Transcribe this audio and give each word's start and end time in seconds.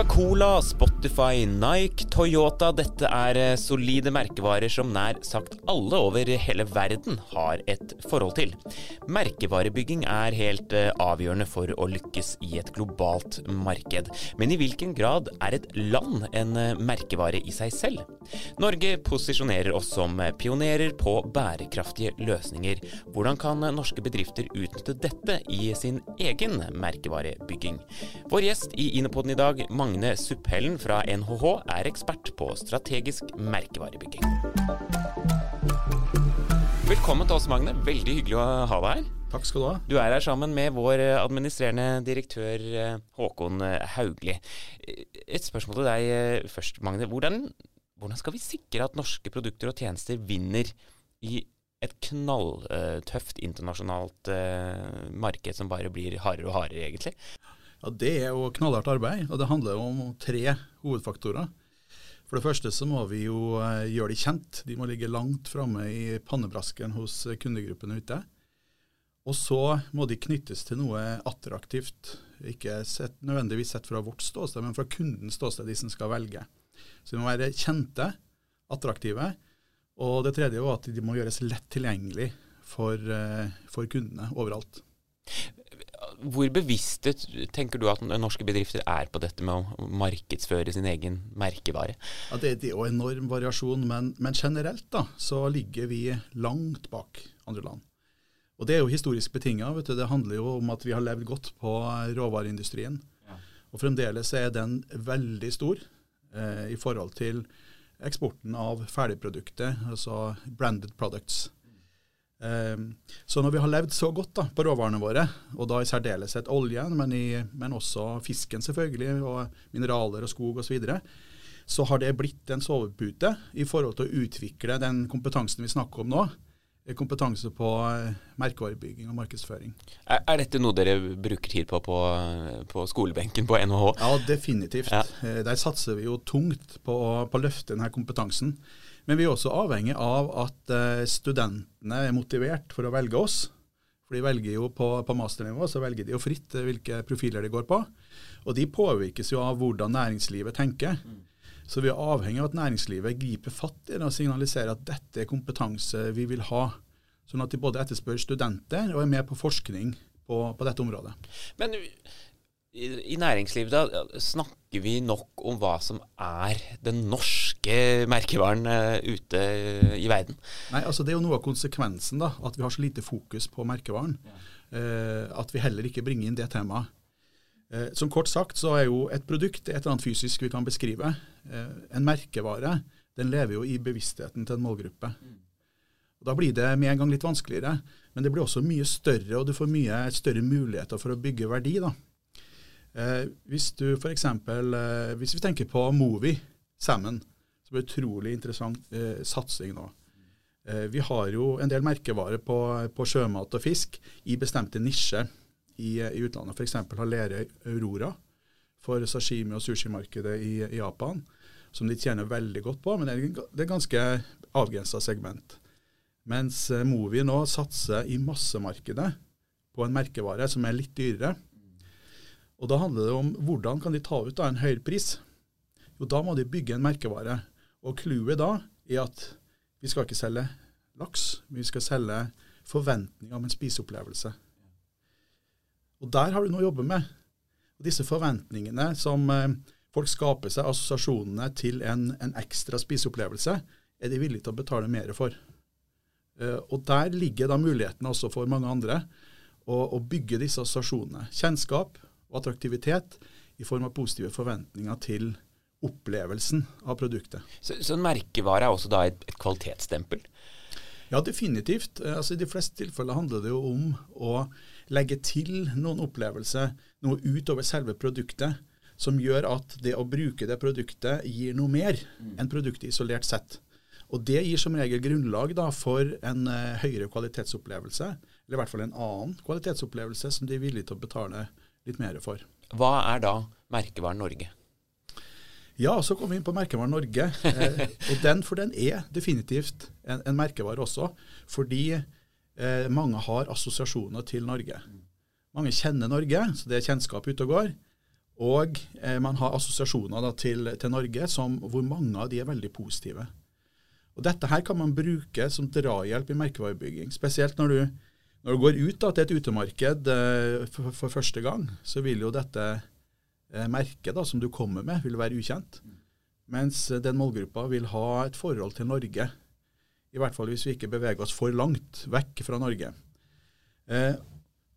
Coca-Cola, 0.00 0.62
Spotify, 0.62 1.44
Nike, 1.44 2.06
Toyota. 2.08 2.70
Dette 2.72 3.04
er 3.04 3.36
eh, 3.36 3.56
solide 3.60 4.08
merkevarer 4.14 4.72
som 4.72 4.94
nær 4.94 5.18
sagt 5.26 5.58
alle 5.68 5.98
over 6.00 6.30
hele 6.40 6.64
verden 6.72 7.18
har 7.34 7.60
et 7.68 7.92
forhold 8.08 8.32
til. 8.38 8.54
Merkevarebygging 9.08 10.02
er 10.04 10.34
helt 10.36 10.74
eh, 10.76 10.90
avgjørende 11.00 11.46
for 11.48 11.70
å 11.80 11.86
lykkes 11.88 12.34
i 12.44 12.58
et 12.60 12.70
globalt 12.76 13.40
marked. 13.48 14.10
Men 14.40 14.52
i 14.52 14.58
hvilken 14.60 14.92
grad 14.96 15.30
er 15.40 15.56
et 15.56 15.68
land 15.76 16.26
en 16.36 16.56
eh, 16.60 16.76
merkevare 16.76 17.40
i 17.40 17.54
seg 17.54 17.72
selv? 17.74 18.04
Norge 18.60 18.96
posisjonerer 19.06 19.72
oss 19.74 19.88
som 19.96 20.20
pionerer 20.38 20.92
på 20.98 21.16
bærekraftige 21.34 22.12
løsninger. 22.20 22.82
Hvordan 23.14 23.40
kan 23.40 23.64
norske 23.74 24.04
bedrifter 24.04 24.50
utnytte 24.52 24.94
dette 25.00 25.40
i 25.50 25.72
sin 25.78 26.02
egen 26.20 26.60
merkevarebygging? 26.74 27.80
Vår 28.30 28.46
gjest 28.50 28.76
i 28.78 28.90
Inopoden 29.00 29.34
i 29.34 29.40
dag, 29.40 29.64
Magne 29.70 30.14
Supphellen 30.20 30.78
fra 30.80 31.00
NHH 31.08 31.56
er 31.78 31.90
ekspert 31.90 32.34
på 32.38 32.52
strategisk 32.60 33.32
merkevarebygging. 33.38 35.19
Velkommen 36.90 37.22
til 37.22 37.36
oss, 37.36 37.44
Magne. 37.46 37.70
Veldig 37.86 38.14
hyggelig 38.16 38.34
å 38.34 38.44
ha 38.66 38.76
deg 38.82 38.88
her. 38.96 39.04
Takk 39.30 39.44
skal 39.46 39.62
du 39.62 39.66
ha. 39.68 39.74
Du 39.86 39.92
er 40.02 40.10
her 40.10 40.24
sammen 40.24 40.50
med 40.56 40.72
vår 40.74 40.98
administrerende 41.20 42.00
direktør 42.02 42.64
eh, 42.66 42.96
Håkon 43.14 43.62
Haugli. 43.92 44.34
Et 44.82 45.46
spørsmål 45.46 45.78
til 45.78 45.86
deg 45.86 46.06
eh, 46.16 46.48
først, 46.50 46.80
Magne. 46.82 47.06
Hvordan, 47.06 47.44
hvordan 47.94 48.18
skal 48.18 48.34
vi 48.34 48.42
sikre 48.42 48.88
at 48.88 48.98
norske 48.98 49.30
produkter 49.30 49.70
og 49.70 49.78
tjenester 49.78 50.18
vinner 50.18 50.66
i 51.22 51.44
et 51.78 51.94
knalltøft 52.08 53.38
internasjonalt 53.38 54.32
marked 55.14 55.60
som 55.60 55.70
bare 55.70 55.94
blir 55.94 56.18
hardere 56.26 56.50
og 56.50 56.58
hardere, 56.58 56.90
egentlig? 56.90 57.14
Ja, 57.84 57.94
Det 58.02 58.16
er 58.24 58.34
jo 58.34 58.50
knallhardt 58.58 58.90
arbeid, 58.90 59.28
og 59.30 59.38
det 59.38 59.52
handler 59.52 59.78
om 59.78 60.08
tre 60.18 60.58
hovedfaktorer. 60.82 61.54
For 62.30 62.38
det 62.38 62.46
første 62.46 62.70
så 62.70 62.86
må 62.86 63.02
vi 63.10 63.24
jo 63.24 63.58
eh, 63.58 63.88
gjøre 63.90 64.12
de 64.12 64.18
kjent. 64.20 64.60
De 64.62 64.76
må 64.78 64.86
ligge 64.86 65.10
langt 65.10 65.50
framme 65.50 65.88
i 65.90 66.04
pannebrasken 66.22 66.94
hos 66.94 67.24
kundegruppene 67.42 67.98
ute. 67.98 68.20
Og 69.26 69.34
så 69.34 69.80
må 69.98 70.06
de 70.06 70.18
knyttes 70.18 70.62
til 70.68 70.78
noe 70.78 71.00
attraktivt, 71.26 72.14
ikke 72.46 72.78
sett, 72.86 73.18
nødvendigvis 73.26 73.74
sett 73.74 73.90
fra 73.90 74.00
vårt 74.06 74.22
ståsted, 74.24 74.62
men 74.62 74.76
fra 74.78 74.86
kundens 74.88 75.36
ståsted, 75.36 75.66
de 75.66 75.76
som 75.76 75.90
skal 75.92 76.12
velge. 76.14 76.44
Så 77.02 77.16
de 77.16 77.20
må 77.20 77.28
være 77.28 77.50
kjente, 77.50 78.06
attraktive. 78.70 79.32
Og 80.00 80.22
det 80.24 80.36
tredje 80.38 80.62
er 80.62 80.70
at 80.70 80.86
de 80.86 81.04
må 81.04 81.18
gjøres 81.18 81.42
lett 81.42 81.66
tilgjengelig 81.74 82.30
for, 82.62 82.94
eh, 82.94 83.50
for 83.74 83.90
kundene 83.90 84.30
overalt. 84.38 84.84
Hvor 86.20 86.50
bevisste 86.52 87.14
tenker 87.54 87.80
du 87.80 87.86
at 87.90 88.02
norske 88.04 88.44
bedrifter 88.44 88.82
er 88.84 89.08
på 89.12 89.20
dette 89.22 89.44
med 89.46 89.54
å 89.80 89.86
markedsføre 90.02 90.72
sin 90.74 90.88
egen 90.88 91.20
merkevare? 91.38 91.96
Ja, 92.30 92.40
det, 92.42 92.58
det 92.62 92.70
er 92.70 92.74
jo 92.74 92.88
enorm 92.88 93.30
variasjon, 93.30 93.86
men, 93.88 94.12
men, 94.18 94.36
generelt 94.36 94.84
da, 94.92 95.06
så 95.16 95.46
ligger 95.52 95.88
vi 95.90 96.02
langt 96.36 96.90
bak 96.92 97.22
andre 97.48 97.64
land. 97.64 97.86
Og 98.60 98.68
Det 98.68 98.76
er 98.76 98.82
jo 98.82 98.92
historisk 98.92 99.32
betinga. 99.32 99.72
Det 99.80 100.10
handler 100.10 100.36
jo 100.36 100.58
om 100.58 100.70
at 100.74 100.84
vi 100.84 100.92
har 100.92 101.00
levd 101.00 101.24
godt 101.24 101.54
på 101.62 101.78
råvareindustrien. 102.18 102.98
Ja. 103.24 103.38
Og 103.72 103.80
Fremdeles 103.80 104.34
er 104.36 104.52
den 104.52 104.82
veldig 104.92 105.52
stor 105.54 105.80
eh, 105.80 106.66
i 106.74 106.76
forhold 106.76 107.16
til 107.16 107.46
eksporten 108.04 108.54
av 108.56 108.84
ferdigproduktet, 108.88 109.80
altså 109.88 110.34
branded 110.44 110.92
products. 111.00 111.48
Ehm, 112.40 112.94
så 113.26 113.42
når 113.44 113.52
vi 113.52 113.60
har 113.60 113.70
levd 113.70 113.92
så 113.92 114.10
godt 114.16 114.32
da, 114.38 114.46
på 114.54 114.64
råvarene 114.64 115.00
våre, 115.00 115.26
og 115.58 115.68
da 115.68 115.80
i 115.82 115.88
særdeleshet 115.88 116.48
oljen, 116.52 116.94
men, 116.96 117.12
i, 117.12 117.24
men, 117.52 117.76
også 117.76 118.14
fisken 118.24 118.64
selvfølgelig, 118.64 119.18
og 119.20 119.74
mineraler 119.76 120.24
og 120.24 120.32
skog 120.32 120.62
osv., 120.62 120.70
så, 120.70 120.76
videre, 120.76 121.00
så 121.70 121.86
har 121.86 122.00
det 122.02 122.16
blitt 122.18 122.50
en 122.50 122.64
sovepute 122.64 123.34
i 123.54 123.66
forhold 123.68 123.98
til 123.98 124.08
å 124.08 124.22
utvikle 124.24 124.80
den 124.82 125.04
kompetansen 125.10 125.66
vi 125.66 125.72
snakker 125.72 126.04
om 126.04 126.16
nå. 126.16 126.30
Kompetanse 126.96 127.52
på 127.54 127.68
eh, 127.86 128.16
merkevarebygging 128.40 129.06
og 129.12 129.14
markedsføring. 129.20 129.70
Er, 130.10 130.24
er, 130.24 130.40
dette 130.40 130.58
noe 130.58 130.74
dere 130.74 130.96
bruker 130.98 131.52
tid 131.52 131.68
på, 131.70 131.78
på 131.86 131.98
på, 132.72 132.86
skolebenken 132.90 133.46
på 133.46 133.60
NHH? 133.62 133.84
Ja, 134.00 134.08
definitivt. 134.26 134.90
Ja. 134.90 135.04
Eh, 135.22 135.38
der 135.46 135.60
satser 135.60 136.00
vi 136.00 136.08
jo 136.08 136.16
tungt 136.26 136.80
på, 136.82 136.96
på 137.30 137.38
å 137.38 137.42
løfte 137.44 137.76
denne 137.76 137.92
kompetansen. 137.94 138.56
Men 139.10 139.18
vi 139.18 139.24
er 139.26 139.32
også 139.32 139.50
avhengig 139.50 139.96
av 139.98 140.28
at 140.38 140.70
eh, 140.70 141.00
studentene 141.10 141.96
er 142.06 142.12
motivert 142.14 142.70
for 142.70 142.86
å 142.86 142.92
velge 142.94 143.18
oss. 143.18 143.38
For 144.06 144.14
de 144.14 144.22
velger 144.22 144.54
jo 144.54 144.68
på, 144.70 144.86
på, 145.02 145.16
masternivå 145.18 145.66
så 145.66 145.82
velger 145.82 146.06
de 146.06 146.14
jo 146.14 146.20
fritt 146.22 146.54
eh, 146.54 146.62
hvilke 146.68 147.00
profiler 147.08 147.42
de 147.42 147.50
går 147.50 147.66
på. 147.66 147.80
Og 148.46 148.54
de 148.54 148.68
påvirkes 148.70 149.32
jo 149.32 149.42
av 149.42 149.58
hvordan 149.58 149.96
næringslivet 149.98 150.54
tenker. 150.54 151.02
Så 151.66 151.82
vi 151.82 151.90
er 151.90 151.98
avhengig 151.98 152.38
av 152.38 152.52
at 152.52 152.56
næringslivet 152.60 153.18
griper 153.18 153.54
fatt 153.54 153.90
i 153.90 153.98
det 153.98 154.06
og 154.06 154.14
signaliserer 154.14 154.76
at 154.76 154.86
dette 154.86 155.24
er 155.24 155.30
kompetanse 155.30 156.06
vi 156.14 156.30
vil 156.30 156.46
ha. 156.46 156.68
Sånn 157.26 157.42
at 157.42 157.50
de 157.50 157.58
både 157.62 157.82
etterspør 157.82 158.18
studenter 158.18 158.94
og 158.94 159.02
er 159.02 159.10
med 159.10 159.26
på 159.26 159.38
forskning 159.42 159.96
på, 160.30 160.38
på 160.54 160.70
dette 160.70 160.86
området. 160.86 161.16
Men 161.58 161.74
i, 161.74 162.86
i 162.86 163.18
næringslivet 163.18 163.74
da, 163.74 164.06
snakker 164.22 164.86
vi 164.86 165.00
nok 165.02 165.42
om 165.50 165.58
hva 165.58 165.80
som 165.82 165.98
er 166.14 166.62
den 166.86 167.08
norske 167.10 167.49
merkevaren 168.10 168.64
uh, 168.64 168.96
ute 169.04 169.40
i 170.00 170.06
verden? 170.08 170.38
Nei, 170.72 170.80
altså 170.84 171.04
Det 171.04 171.12
er 171.12 171.18
jo 171.18 171.24
noe 171.24 171.36
av 171.36 171.44
konsekvensen, 171.44 172.22
da, 172.22 172.32
at 172.42 172.56
vi 172.56 172.64
har 172.64 172.72
så 172.72 172.82
lite 172.82 173.04
fokus 173.04 173.48
på 173.52 173.66
merkevaren. 173.68 174.16
Ja. 174.24 174.38
Uh, 174.70 175.26
at 175.42 175.52
vi 175.52 175.60
heller 175.60 175.84
ikke 175.84 176.04
bringer 176.06 176.30
inn 176.30 176.38
det 176.38 176.48
temaet. 176.54 176.88
Uh, 177.70 177.90
som 177.94 178.10
kort 178.10 178.30
sagt 178.30 178.58
så 178.58 178.74
er 178.78 178.88
jo 178.88 179.04
et 179.12 179.26
produkt 179.28 179.68
et 179.68 179.76
eller 179.76 179.92
annet 179.92 180.06
fysisk 180.06 180.42
vi 180.42 180.50
kan 180.52 180.64
beskrive. 180.66 181.14
en 181.50 182.04
merkevare 182.04 182.80
den 183.16 183.30
lever 183.30 183.58
jo 183.58 183.64
i 183.64 183.78
bevisstheten 183.82 184.46
til 184.46 184.56
en 184.56 184.64
målgruppe. 184.64 185.10
Og 186.20 186.26
Da 186.28 186.34
blir 186.36 186.52
det 186.52 186.78
med 186.78 186.92
en 186.92 186.98
gang 186.98 187.10
litt 187.10 187.24
vanskeligere, 187.24 187.80
men 188.14 188.24
det 188.24 188.32
blir 188.32 188.44
også 188.44 188.62
mye 188.64 188.84
større, 188.84 189.38
og 189.38 189.46
du 189.46 189.52
får 189.56 189.68
mye 189.72 190.02
større 190.12 190.42
muligheter 190.44 191.00
for 191.00 191.12
å 191.14 191.20
bygge 191.20 191.48
verdi. 191.48 191.78
da. 191.80 191.92
Eh, 192.94 193.28
hvis 193.46 193.70
du 193.78 193.94
f.eks. 193.96 194.24
Eh, 194.24 195.14
hvis 195.16 195.34
vi 195.34 195.40
tenker 195.40 195.64
på 195.64 195.90
Movi 195.92 196.34
sammen, 196.78 197.22
så 197.70 197.76
er 197.76 197.78
det 197.78 197.86
utrolig 197.86 198.32
interessant 198.34 198.94
eh, 198.94 199.20
satsing 199.22 199.76
nå. 199.76 199.84
Eh, 200.66 200.88
vi 200.90 201.02
har 201.06 201.28
jo 201.30 201.52
en 201.62 201.70
del 201.70 201.84
merkevarer 201.86 202.42
på, 202.42 202.56
på 202.96 203.06
sjømat 203.06 203.54
og 203.54 203.62
fisk 203.62 204.00
i 204.26 204.36
bestemte 204.40 204.82
nisjer 204.82 205.28
i, 205.78 206.00
i 206.02 206.24
utlandet. 206.26 206.58
F.eks. 206.58 206.74
har 206.98 207.08
Lerøy 207.08 207.46
Aurora 207.70 208.10
for 208.82 209.06
sashimi- 209.06 209.54
og 209.54 209.62
sushimarkedet 209.62 210.36
i, 210.42 210.54
i 210.66 210.80
Japan, 210.80 211.22
som 211.70 211.86
de 211.86 211.94
tjener 211.94 212.26
veldig 212.26 212.64
godt 212.64 212.82
på, 212.82 212.96
men 212.98 213.06
det 213.06 213.14
er, 213.14 213.42
det 213.54 213.64
er 213.64 213.70
ganske 213.70 214.04
avgrensa 214.58 214.98
segment. 215.04 215.60
Mens 216.26 216.66
eh, 216.74 216.82
Movi 216.84 217.22
nå 217.22 217.44
satser 217.46 218.10
i 218.10 218.18
massemarkedet 218.18 219.12
på 219.70 219.86
en 219.86 219.94
merkevare 219.94 220.50
som 220.50 220.66
er 220.66 220.74
litt 220.74 220.96
dyrere 220.98 221.36
og 222.60 222.68
Da 222.68 222.76
handler 222.76 223.06
det 223.08 223.16
om 223.16 223.28
hvordan 223.46 223.80
kan 223.80 223.94
de 223.94 224.02
ta 224.04 224.20
ut 224.20 224.36
da, 224.36 224.48
en 224.48 224.60
høyere 224.60 224.84
pris. 224.84 225.14
Jo, 225.98 226.04
Da 226.04 226.20
må 226.22 226.34
de 226.36 226.44
bygge 226.44 226.76
en 226.76 226.84
merkevare. 226.84 227.40
Og 227.86 227.96
Clouet 228.00 228.38
da 228.40 228.58
er 228.90 229.04
at 229.06 229.22
vi 229.80 229.88
skal 229.88 230.04
ikke 230.04 230.18
selge 230.18 230.44
laks, 231.00 231.42
vi 231.48 231.64
skal 231.64 231.84
selge 231.84 232.20
forventninger 232.68 233.36
om 233.36 233.46
en 233.46 233.52
spiseopplevelse. 233.52 234.32
Og 236.00 236.12
Der 236.12 236.32
har 236.32 236.44
du 236.44 236.52
noe 236.52 236.62
å 236.62 236.68
jobbe 236.68 236.84
med. 236.86 237.04
Og 237.80 237.88
Disse 237.88 238.04
forventningene 238.04 238.92
som 238.96 239.24
eh, 239.32 239.48
folk 239.94 240.08
skaper 240.08 240.52
seg, 240.52 240.68
assosiasjonene 240.68 241.48
til 241.56 241.80
en, 241.82 242.10
en 242.20 242.36
ekstra 242.40 242.80
spiseopplevelse, 242.80 243.56
er 244.00 244.12
de 244.12 244.20
villige 244.20 244.46
til 244.46 244.54
å 244.54 244.60
betale 244.60 244.88
mer 244.88 245.12
for. 245.16 245.34
Uh, 246.40 246.56
og 246.72 246.86
Der 246.88 247.12
ligger 247.12 247.50
da 247.50 247.58
mulighetene 247.60 248.12
også 248.12 248.30
for 248.32 248.48
mange 248.48 248.68
andre 248.70 249.02
å 249.70 250.00
bygge 250.02 250.40
disse 250.40 250.62
assosiasjonene. 250.64 251.28
Kjennskap, 251.30 251.98
og 252.30 252.38
attraktivitet 252.40 253.18
i 253.60 253.66
form 253.66 253.84
av 253.86 253.92
positive 253.94 254.32
forventninger 254.34 254.96
til 255.04 255.28
opplevelsen 255.86 256.64
av 256.84 256.98
produktet. 257.00 257.44
Så, 257.60 257.78
så 257.80 257.96
en 257.96 258.04
merkevare 258.04 258.68
er 258.68 258.74
også 258.74 258.90
da 258.92 259.04
et, 259.08 259.22
et 259.28 259.38
kvalitetsstempel? 259.40 260.22
Ja, 261.10 261.20
definitivt. 261.26 262.00
Eh, 262.00 262.16
altså, 262.16 262.34
I 262.34 262.42
de 262.42 262.48
fleste 262.50 262.78
tilfeller 262.78 263.18
handler 263.18 263.42
det 263.44 263.52
jo 263.52 263.62
om 263.72 263.86
å 264.14 264.44
legge 264.94 265.18
til 265.24 265.70
noen 265.74 266.02
opplevelser, 266.04 266.74
noe 267.06 267.18
utover 267.24 267.66
selve 267.66 267.96
produktet, 267.98 268.60
som 269.00 269.18
gjør 269.20 269.48
at 269.48 269.78
det 269.80 269.96
å 269.96 270.04
bruke 270.04 270.46
det 270.46 270.58
produktet 270.60 271.24
gir 271.24 271.56
noe 271.56 271.72
mer 271.72 271.96
enn 272.36 272.50
produktet 272.52 272.90
isolert 272.90 273.24
sett. 273.24 273.56
Og 274.10 274.24
Det 274.26 274.42
gir 274.42 274.60
som 274.60 274.74
regel 274.76 275.00
grunnlag 275.00 275.54
da, 275.56 275.70
for 275.72 276.04
en 276.26 276.50
uh, 276.50 276.76
høyere 276.82 277.08
kvalitetsopplevelse, 277.08 278.08
eller 278.44 278.58
i 278.58 278.60
hvert 278.60 278.72
fall 278.72 278.84
en 278.84 278.92
annen 278.92 279.36
kvalitetsopplevelse 279.46 280.32
som 280.34 280.50
de 280.50 280.58
er 280.58 280.64
villige 280.64 280.90
til 280.90 280.98
å 280.98 281.04
betale 281.06 281.46
litt 281.88 282.02
mer 282.02 282.18
for. 282.20 282.42
Hva 282.76 282.92
er 283.14 283.22
da 283.24 283.34
merkevaren 283.72 284.20
Norge? 284.20 284.50
Ja, 285.80 285.94
så 286.04 286.12
kommer 286.14 286.34
vi 286.34 286.40
inn 286.40 286.44
på 286.44 286.52
merkevaren 286.52 286.92
Norge. 286.92 287.30
Eh, 287.48 287.84
og 288.12 288.18
den, 288.20 288.42
For 288.44 288.60
den 288.60 288.72
er 288.76 289.06
definitivt 289.14 289.88
en, 290.04 290.20
en 290.28 290.36
merkevare 290.36 290.84
også, 290.84 291.08
fordi 291.48 291.84
eh, 291.96 292.88
mange 292.92 293.20
har 293.24 293.48
assosiasjoner 293.48 294.26
til 294.28 294.44
Norge. 294.44 294.76
Mange 295.56 295.72
kjenner 295.72 296.10
Norge, 296.12 296.42
så 296.58 296.68
det 296.68 296.78
er 296.78 296.84
kjennskap 296.90 297.24
ute 297.26 297.46
og 297.46 297.54
går. 297.54 297.72
Og 298.40 298.76
eh, 299.00 299.16
man 299.24 299.40
har 299.40 299.56
assosiasjoner 299.56 300.20
da, 300.24 300.34
til, 300.36 300.68
til, 300.80 300.92
Norge 300.92 301.28
som, 301.32 301.58
hvor 301.60 301.84
mange 301.84 302.12
av 302.20 302.28
de 302.32 302.40
er 302.40 302.48
veldig 302.48 302.72
positive. 302.76 303.26
Og 304.16 304.24
Dette 304.26 304.48
her 304.52 304.60
kan 304.66 304.76
man 304.76 304.94
bruke 304.96 305.48
som 305.52 305.68
drahjelp 305.72 306.28
i 306.28 306.38
merkevarebygging. 306.44 307.12
Spesielt 307.12 307.56
når 307.60 307.72
du, 307.72 307.80
når 308.44 308.56
du 308.56 308.62
går 308.66 308.80
ut 308.84 309.00
da, 309.00 309.12
til 309.12 309.24
et 309.24 309.36
utemarked 309.40 310.12
eh, 310.12 310.68
for, 310.72 310.92
for, 310.92 311.12
første 311.12 311.40
gang, 311.44 311.70
så 311.80 312.04
vil 312.04 312.24
jo 312.24 312.32
dette 312.36 312.68
merket 313.70 314.14
da, 314.14 314.24
som 314.24 314.40
du 314.42 314.48
kommer 314.52 314.84
med, 314.86 315.02
vil 315.04 315.18
være 315.18 315.38
ukjent. 315.40 315.80
Mens 316.50 316.88
den 317.02 317.18
målgruppa 317.18 317.66
vil 317.70 317.86
ha 317.92 318.24
et 318.24 318.38
forhold 318.38 318.74
til 318.78 318.88
Norge. 318.90 319.28
I 320.10 320.18
hvert 320.18 320.34
fall 320.34 320.50
hvis 320.50 320.66
vi 320.66 320.74
ikke 320.74 320.90
beveger 320.90 321.22
oss 321.22 321.34
for 321.34 321.54
langt 321.54 322.04
vekk 322.10 322.42
fra 322.46 322.58
Norge. 322.62 322.90
Eh, 323.90 324.18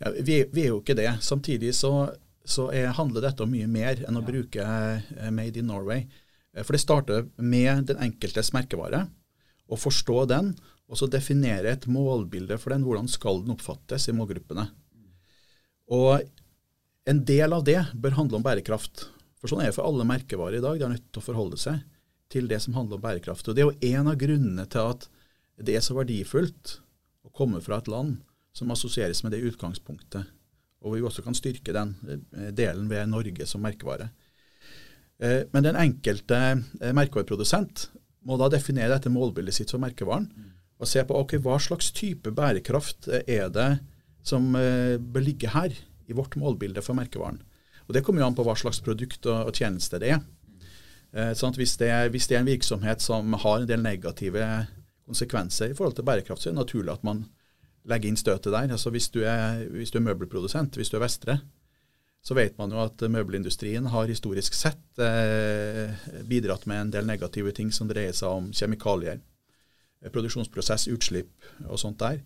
Ja, 0.01 0.15
vi, 0.17 0.41
vi, 0.49 0.65
er 0.65 0.73
jo 0.73 0.81
ikke 0.81 0.97
det. 0.97 1.11
Samtidig 1.21 1.75
så 1.77 2.09
så 2.47 2.69
er, 2.71 2.93
handler 2.95 3.25
dette 3.27 3.43
om 3.43 3.51
mye 3.51 3.67
mer 3.69 4.01
enn 4.07 4.17
å 4.17 4.25
bruke 4.25 4.63
eh, 4.63 5.29
Made 5.33 5.59
in 5.59 5.67
Norway. 5.69 6.05
Eh, 6.55 6.63
for 6.63 6.75
det 6.75 6.83
starter 6.83 7.27
med 7.35 7.89
den 7.91 7.99
enkeltes 8.07 8.53
merkevare. 8.55 9.05
Å 9.67 9.79
forstå 9.79 10.21
den, 10.31 10.53
og 10.87 10.99
så 10.99 11.09
definere 11.11 11.73
et 11.73 11.87
målbilde 11.91 12.57
for 12.61 12.73
den. 12.73 12.85
Hvordan 12.87 13.09
skal 13.11 13.41
den 13.43 13.55
oppfattes 13.55 14.07
i 14.07 14.15
målgruppene. 14.15 14.69
Og 15.91 16.23
en 17.07 17.19
del 17.27 17.55
av 17.55 17.65
det 17.67 17.79
bør 17.95 18.17
handle 18.21 18.39
om 18.39 18.45
bærekraft. 18.45 19.07
For 19.39 19.51
sånn 19.51 19.63
er 19.63 19.71
det 19.71 19.77
for 19.77 19.87
alle 19.87 20.07
merkevarer 20.07 20.59
i 20.59 20.63
dag. 20.63 20.79
De 20.79 20.87
er 20.87 20.95
nødt 20.95 21.09
til 21.11 21.23
å 21.23 21.27
forholde 21.27 21.59
seg 21.59 21.83
til 22.31 22.47
det 22.51 22.61
som 22.63 22.75
handler 22.75 22.99
om 22.99 23.03
bærekraft. 23.03 23.47
Og 23.47 23.55
Det 23.55 23.63
er 23.63 23.69
jo 23.69 23.93
en 23.97 24.11
av 24.11 24.19
grunnene 24.19 24.67
til 24.71 24.93
at 24.95 25.09
det 25.67 25.75
er 25.75 25.83
så 25.83 25.95
verdifullt 25.97 26.79
å 27.27 27.31
komme 27.35 27.59
fra 27.63 27.79
et 27.81 27.91
land 27.91 28.19
som 28.55 28.71
assosieres 28.73 29.23
med 29.23 29.35
det 29.35 29.43
utgangspunktet 29.47 30.27
og 30.85 30.95
vi 30.95 31.03
også 31.05 31.23
kan 31.25 31.37
styrke 31.37 31.75
den 31.75 31.95
eh, 32.07 32.49
delen 32.55 32.87
ved 32.91 33.09
Norge 33.11 33.47
som 33.49 33.63
merkevare. 33.65 34.09
Eh, 35.19 35.43
men 35.53 35.65
den 35.65 35.79
enkelte 35.79 36.39
eh, 36.57 36.93
merkevareprodusent 36.95 37.87
må 38.27 38.37
da 38.39 38.49
definere 38.51 38.93
dette 38.95 39.11
målbildet 39.13 39.55
sitt 39.57 39.73
for 39.73 39.81
merkevaren, 39.81 40.29
og 40.77 40.89
se 40.89 41.03
på 41.07 41.17
ok, 41.17 41.37
hva 41.41 41.57
slags 41.61 41.91
type 41.95 42.31
bærekraft 42.35 43.09
er 43.25 43.49
det 43.53 43.69
som 44.27 44.51
bør 44.53 45.23
ligge 45.23 45.49
her 45.49 45.73
i 46.07 46.15
vårt 46.15 46.35
målbilde 46.37 46.83
for 46.85 46.97
merkevaren. 46.97 47.39
Og 47.87 47.95
Det 47.95 48.03
kommer 48.03 48.21
jo 48.21 48.27
an 48.27 48.35
på 48.35 48.43
hva 48.45 48.53
slags 48.59 48.81
produkt 48.83 49.25
og, 49.31 49.53
tjeneste 49.55 49.97
det 50.03 50.11
er. 50.17 51.33
Sånn 51.39 51.55
hvis, 51.55 51.77
det 51.79 51.89
hvis 52.11 52.27
det 52.27 52.35
er 52.35 52.43
en 52.43 52.51
virksomhet 52.51 53.01
som 53.01 53.33
har 53.41 53.63
en 53.63 53.69
del 53.69 53.81
negative 53.81 54.43
konsekvenser 55.07 55.71
i 55.71 55.77
forhold 55.77 55.95
til 55.97 56.05
bærekraft, 56.07 56.43
så 56.43 56.49
er 56.49 56.55
det 56.55 56.61
naturlig 56.65 56.93
at 56.93 57.05
man 57.07 57.23
legger 57.87 58.11
inn 58.11 58.19
støtet 58.19 58.51
der. 58.51 58.73
Altså 58.75 58.91
hvis 58.93 59.09
du, 59.13 59.21
er, 59.23 59.63
hvis 59.71 59.93
du 59.93 60.01
er 60.01 60.07
møbelprodusent, 60.09 60.75
hvis 60.75 60.91
du 60.91 60.97
er 60.99 61.05
Vestre, 61.05 61.39
så 62.23 62.35
vet 62.35 62.57
man 62.59 62.73
jo 62.73 62.81
at 62.83 63.03
møbelindustrien 63.07 63.87
har 63.93 64.09
historisk 64.11 64.55
sett 64.57 64.99
eh, 64.99 65.93
bidratt 66.27 66.65
med 66.67 66.81
en 66.81 66.93
del 66.97 67.07
negative 67.07 67.53
ting 67.55 67.71
som 67.71 67.87
dreier 67.87 68.15
seg 68.15 68.41
om 68.41 68.49
kjemikalier, 68.51 69.21
eh, 69.21 69.36
produksjonsprosess, 70.13 70.87
utslipp 70.93 71.47
og 71.67 71.79
sånt 71.81 71.99
der. 72.01 72.21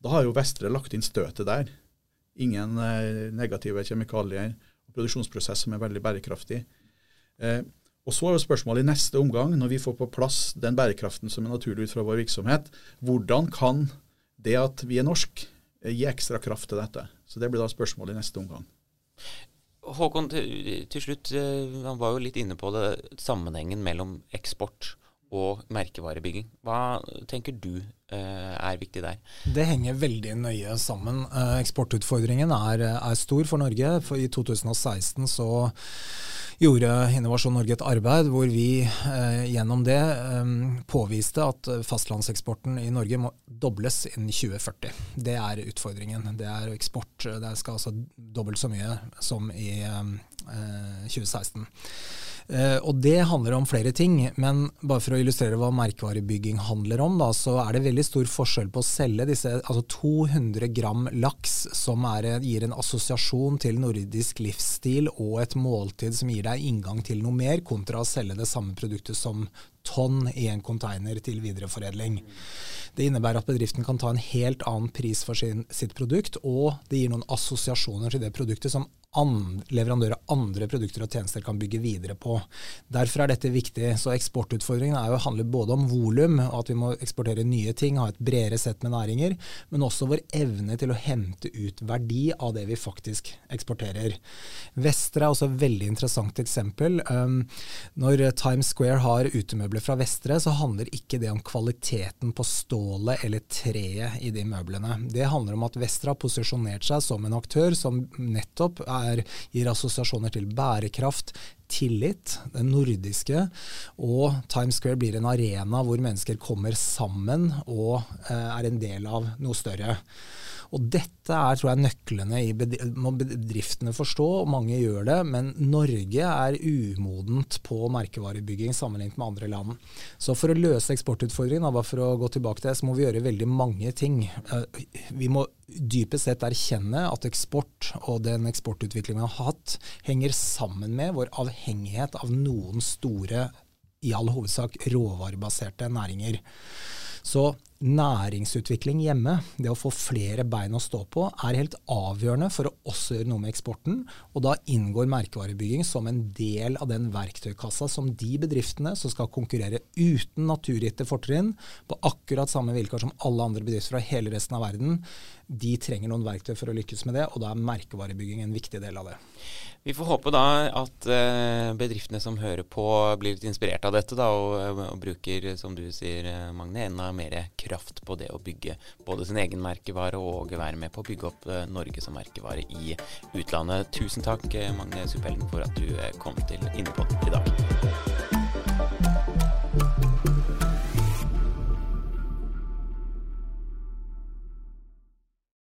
Da 0.00 0.14
har 0.14 0.24
jo 0.24 0.34
Vestre 0.36 0.70
lagt 0.72 0.94
inn 0.96 1.04
støtet 1.04 1.46
der. 1.48 1.68
Ingen 2.40 2.78
eh, 2.80 3.28
negative 3.36 3.84
kjemikalier 3.84 4.54
og 4.88 4.96
produksjonsprosess 4.96 5.66
som 5.66 5.76
er 5.76 5.82
veldig 5.82 6.02
bærekraftig. 6.04 6.62
Eh, 7.40 7.60
og 8.08 8.16
Så 8.16 8.26
er 8.26 8.34
jo 8.34 8.42
spørsmålet 8.42 8.82
i 8.82 8.88
neste 8.88 9.20
omgang, 9.20 9.52
når 9.58 9.74
vi 9.74 9.78
får 9.82 9.94
på 9.98 10.08
plass 10.10 10.38
den 10.56 10.76
bærekraften 10.76 11.30
som 11.30 11.44
er 11.44 11.52
naturlig 11.52 11.86
ut 11.86 11.94
fra 11.94 12.04
vår 12.06 12.22
virksomhet, 12.24 12.70
hvordan 13.04 13.50
kan 13.52 13.90
det 14.40 14.56
at 14.56 14.84
vi 14.88 14.98
er 14.98 15.06
norsk, 15.06 15.44
gi 15.84 16.04
ekstra 16.08 16.40
kraft 16.40 16.68
til 16.70 16.80
dette. 16.80 17.06
Så 17.28 17.40
det 17.40 17.50
blir 17.52 17.60
da 17.60 17.68
spørsmålet 17.68 18.16
i 18.16 18.20
neste 18.20 18.40
omgang. 18.40 18.64
Håkon, 19.80 20.28
til, 20.30 21.00
slutt, 21.00 21.30
eh, 21.36 21.76
han 21.84 22.00
var 22.00 22.14
jo 22.14 22.24
litt 22.24 22.36
inne 22.40 22.56
på 22.56 22.72
det, 22.74 22.86
sammenhengen 23.20 23.84
mellom 23.84 24.18
eksport 24.36 24.94
og 25.30 25.64
merkevarebygging. 25.70 26.50
Hva 26.66 27.00
tenker 27.30 27.54
du 27.54 27.80
er 28.10 28.80
viktig 28.80 29.04
der? 29.04 29.20
Det 29.44 29.68
henger 29.68 29.98
veldig 30.00 30.34
nøye 30.42 30.76
sammen. 30.80 31.22
Eksportutfordringen 31.60 32.52
er, 32.56 32.86
er 32.96 33.18
stor 33.18 33.46
for 33.48 33.62
Norge. 33.62 33.96
For 34.06 34.20
I 34.20 34.28
2016 34.32 35.30
så 35.30 35.50
gjorde 36.60 36.88
Innovasjon 37.16 37.54
Norge 37.56 37.72
et 37.72 37.84
arbeid 37.84 38.28
hvor 38.28 38.48
vi 38.52 38.82
eh, 38.84 39.44
gjennom 39.48 39.80
det 39.86 39.96
eh, 39.96 40.50
påviste 40.90 41.46
at 41.46 41.70
fastlandseksporten 41.88 42.76
i 42.82 42.90
Norge 42.92 43.20
må 43.22 43.32
dobles 43.46 44.02
innen 44.12 44.28
2040. 44.28 44.92
Det 45.16 45.36
er 45.40 45.64
utfordringen. 45.64 46.28
Det 46.36 46.48
er 46.48 46.74
eksport. 46.74 47.14
Det 47.24 47.54
skal 47.60 47.78
altså 47.78 47.94
dobbelt 48.14 48.60
så 48.60 48.68
mye 48.72 48.98
som 49.24 49.48
i 49.56 49.80
eh, 49.86 50.12
2016. 51.08 51.64
Uh, 52.50 52.82
og 52.82 52.98
Det 52.98 53.20
handler 53.30 53.54
om 53.54 53.66
flere 53.68 53.92
ting, 53.94 54.24
men 54.40 54.64
bare 54.82 55.02
for 55.04 55.14
å 55.14 55.20
illustrere 55.22 55.58
hva 55.60 55.68
merkevarebygging 55.74 56.58
handler 56.66 57.02
om, 57.04 57.18
da, 57.20 57.28
så 57.36 57.60
er 57.62 57.76
det 57.76 57.84
veldig 57.84 57.99
stor 58.06 58.28
forskjell 58.30 58.70
på 58.72 58.82
å 58.82 58.86
selge 58.86 59.26
disse 59.28 59.52
altså 59.58 59.82
200 59.94 60.70
gram 60.76 61.08
laks, 61.22 61.56
som 61.76 62.04
er, 62.08 62.28
gir 62.44 62.66
en 62.66 62.76
assosiasjon 62.76 63.58
til 63.62 63.80
nordisk 63.82 64.42
livsstil 64.44 65.10
og 65.12 65.40
et 65.42 65.56
måltid 65.58 66.16
som 66.16 66.30
gir 66.32 66.46
deg 66.46 66.64
inngang 66.70 67.02
til 67.06 67.22
noe 67.24 67.36
mer, 67.36 67.64
kontra 67.66 68.02
å 68.02 68.08
selge 68.08 68.38
det 68.38 68.48
samme 68.50 68.76
produktet 68.78 69.18
som 69.18 69.46
tonn 69.86 70.28
i 70.34 70.46
en 70.52 70.62
container 70.64 71.18
til 71.24 71.40
videreforedling. 71.42 72.20
Det 72.96 73.06
innebærer 73.08 73.40
at 73.40 73.48
bedriften 73.48 73.86
kan 73.86 73.98
ta 74.00 74.10
en 74.12 74.20
helt 74.20 74.64
annen 74.68 74.90
pris 74.94 75.22
for 75.24 75.38
sin, 75.38 75.64
sitt 75.72 75.94
produkt, 75.96 76.36
og 76.42 76.80
det 76.90 77.02
gir 77.02 77.12
noen 77.12 77.26
assosiasjoner 77.32 78.12
til 78.12 78.24
det 78.24 78.34
produktet 78.36 78.74
som 78.74 78.88
leverandører 79.10 80.14
av 80.14 80.30
andre 80.36 80.68
produkter 80.70 81.02
og 81.02 81.10
tjenester 81.10 81.42
kan 81.42 81.58
bygge 81.58 81.80
videre 81.82 82.14
på. 82.14 82.36
Derfor 82.86 83.24
er 83.24 83.32
dette 83.32 83.50
viktig. 83.50 83.88
Så 83.98 84.12
eksportutfordringen 84.14 84.94
er 84.96 85.10
jo 85.10 85.18
handler 85.24 85.48
både 85.50 85.74
om 85.74 85.88
volum, 85.90 86.38
at 86.40 86.70
vi 86.70 86.76
må 86.78 86.92
eksportere 86.94 87.42
nye 87.42 87.74
ting, 87.74 87.98
ha 87.98 88.08
et 88.10 88.20
bredere 88.22 88.58
sett 88.58 88.84
med 88.86 88.94
næringer, 88.94 89.34
men 89.70 89.82
også 89.82 90.06
vår 90.10 90.22
evne 90.38 90.76
til 90.78 90.92
å 90.94 90.98
hente 90.98 91.50
ut 91.50 91.82
verdi 91.82 92.30
av 92.38 92.54
det 92.54 92.68
vi 92.68 92.78
faktisk 92.78 93.32
eksporterer. 93.50 94.14
Vestre 94.78 95.26
er 95.26 95.34
også 95.34 95.50
et 95.50 95.58
veldig 95.64 95.90
interessant 95.90 96.38
eksempel. 96.38 97.02
Um, 97.10 97.42
når 97.98 98.28
Times 98.38 98.70
Square 98.70 99.02
har 99.02 99.30
utemøbler 99.34 99.82
fra 99.82 99.98
Vestre, 99.98 100.38
så 100.38 100.54
handler 100.60 100.92
ikke 100.94 101.18
det 101.18 101.32
om 101.32 101.42
kvaliteten 101.42 102.30
på 102.36 102.46
stålet 102.46 103.26
eller 103.26 103.42
treet 103.50 104.22
i 104.22 104.30
de 104.34 104.46
møblene. 104.46 105.00
Det 105.10 105.26
handler 105.26 105.58
om 105.58 105.66
at 105.66 105.78
Vestre 105.82 106.14
har 106.14 106.20
posisjonert 106.20 106.86
seg 106.86 107.02
som 107.02 107.26
en 107.26 107.34
aktør 107.34 107.74
som 107.74 108.04
nettopp 108.22 108.84
er 108.86 108.99
er, 109.12 109.24
gir 109.54 109.70
assosiasjoner 109.70 110.32
til 110.34 110.48
bærekraft, 110.56 111.34
tillit, 111.70 112.36
den 112.54 112.72
nordiske, 112.74 113.46
og 114.02 114.40
Times 114.50 114.80
Square 114.80 114.98
blir 115.00 115.18
en 115.18 115.28
arena 115.30 115.84
hvor 115.86 116.02
mennesker 116.02 116.40
kommer 116.42 116.74
sammen 116.78 117.50
og 117.66 118.00
eh, 118.26 118.48
er 118.58 118.68
en 118.68 118.80
del 118.82 119.06
av 119.06 119.32
noe 119.38 119.58
større. 119.58 120.00
Og 120.70 120.86
dette 120.94 121.34
er 121.34 121.58
tror 121.58 121.72
jeg, 121.72 121.82
nøklene 121.82 122.40
i 122.46 122.52
bedriftene 122.54 123.94
forstå, 123.94 124.26
og 124.42 124.50
mange 124.52 124.78
gjør 124.78 125.06
det. 125.08 125.18
Men 125.26 125.52
Norge 125.58 126.26
er 126.26 126.58
umodent 126.60 127.58
på 127.66 127.88
merkevarebygging 127.90 128.74
sammenlignet 128.76 129.18
med 129.18 129.26
andre 129.26 129.50
land. 129.50 129.88
Så 130.18 130.36
for 130.38 130.52
å 130.52 130.58
løse 130.58 130.94
eksportutfordringen, 130.94 131.66
bare 131.66 131.86
for 131.86 132.04
å 132.04 132.12
gå 132.20 132.30
tilbake 132.36 132.62
til 132.62 132.70
det, 132.70 132.76
så 132.78 132.86
må 132.86 132.94
vi 132.98 133.06
gjøre 133.06 133.24
veldig 133.26 133.48
mange 133.50 133.90
ting. 133.98 134.22
Eh, 134.26 134.84
vi 135.18 135.30
må 135.32 135.46
dypest 135.66 136.28
sett 136.28 136.46
erkjenne 136.46 137.06
at 137.10 137.26
eksport 137.28 137.92
og 138.04 138.22
den 138.26 138.46
eksportutviklingen 138.50 139.24
vi 139.24 139.26
har 139.26 139.50
hatt, 139.50 139.76
henger 140.06 140.34
sammen 140.34 140.94
med 140.98 141.16
vår 141.18 141.32
avhengighet 141.42 142.18
av 142.22 142.30
noen 142.34 142.82
store, 142.84 143.48
i 144.00 144.14
all 144.16 144.30
hovedsak 144.32 144.78
råvarebaserte 144.88 145.90
næringer. 145.92 146.38
Så 147.20 147.50
næringsutvikling 147.80 148.98
hjemme, 149.00 149.38
det 149.56 149.70
å 149.72 149.78
få 149.78 149.88
flere 149.94 150.44
bein 150.44 150.76
å 150.76 150.82
stå 150.82 151.00
på, 151.08 151.24
er 151.46 151.56
helt 151.56 151.78
avgjørende 151.88 152.50
for 152.52 152.68
å 152.68 152.74
også 152.92 153.16
gjøre 153.16 153.30
noe 153.30 153.40
med 153.40 153.54
eksporten. 153.54 154.02
Og 154.36 154.44
da 154.44 154.52
inngår 154.68 155.08
merkevarebygging 155.08 155.86
som 155.88 156.08
en 156.10 156.26
del 156.36 156.76
av 156.76 156.90
den 156.90 157.08
verktøykassa 157.14 157.88
som 157.88 158.10
de 158.20 158.36
bedriftene 158.42 158.92
som 159.00 159.12
skal 159.12 159.30
konkurrere 159.32 159.80
uten 159.96 160.44
naturgitte 160.50 161.08
fortrinn, 161.08 161.54
på 161.88 161.96
akkurat 162.04 162.52
samme 162.52 162.76
vilkår 162.76 163.06
som 163.06 163.14
alle 163.24 163.48
andre 163.48 163.64
bedrifter 163.64 163.96
fra 163.96 164.04
hele 164.10 164.32
resten 164.34 164.58
av 164.58 164.66
verden, 164.66 165.00
de 165.50 165.72
trenger 165.82 166.12
noen 166.12 166.26
verktøy 166.26 166.52
for 166.54 166.70
å 166.70 166.76
lykkes 166.76 167.06
med 167.08 167.16
det, 167.16 167.26
og 167.32 167.40
da 167.42 167.54
er 167.54 167.64
merkevarebygging 167.64 168.44
en 168.44 168.54
viktig 168.54 168.78
del 168.84 169.00
av 169.00 169.08
det. 169.08 169.16
Vi 169.88 169.96
får 169.96 170.10
håpe 170.12 170.30
da 170.30 170.44
at 170.76 171.08
eh, 171.08 171.72
bedriftene 171.80 172.20
som 172.20 172.36
hører 172.38 172.66
på 172.68 172.84
blir 173.18 173.38
litt 173.38 173.48
inspirert 173.48 173.88
av 173.88 173.96
dette, 173.96 174.14
da, 174.18 174.28
og, 174.36 174.84
og 174.84 175.00
bruker, 175.00 175.48
som 175.56 175.72
du 175.74 175.86
sier 175.96 176.28
Magne, 176.52 176.84
enda 176.90 177.08
mer 177.16 177.38
kraft 177.56 177.69
kraft 177.70 178.02
på 178.06 178.18
det 178.20 178.30
å 178.34 178.42
bygge 178.42 178.76
både 179.06 179.28
sin 179.28 179.40
egen 179.40 179.62
merkevare 179.62 180.20
og 180.20 180.52
være 180.52 180.80
med 180.80 180.92
på 180.94 181.04
å 181.04 181.08
bygge 181.10 181.30
opp 181.30 181.48
eh, 181.50 181.66
Norge 181.70 182.04
som 182.04 182.16
merkevare 182.18 182.66
i 182.68 182.96
utlandet. 183.38 183.92
Tusen 183.96 184.26
takk, 184.26 184.46
eh, 184.54 184.72
Magne 184.76 185.06
Suppellen, 185.10 185.46
for 185.52 185.66
at 185.66 185.76
du 185.78 185.90
eh, 185.96 186.14
kom 186.22 186.38
til 186.50 186.64
Innepodden 186.74 187.28
i 187.28 187.36
dag. 187.36 188.09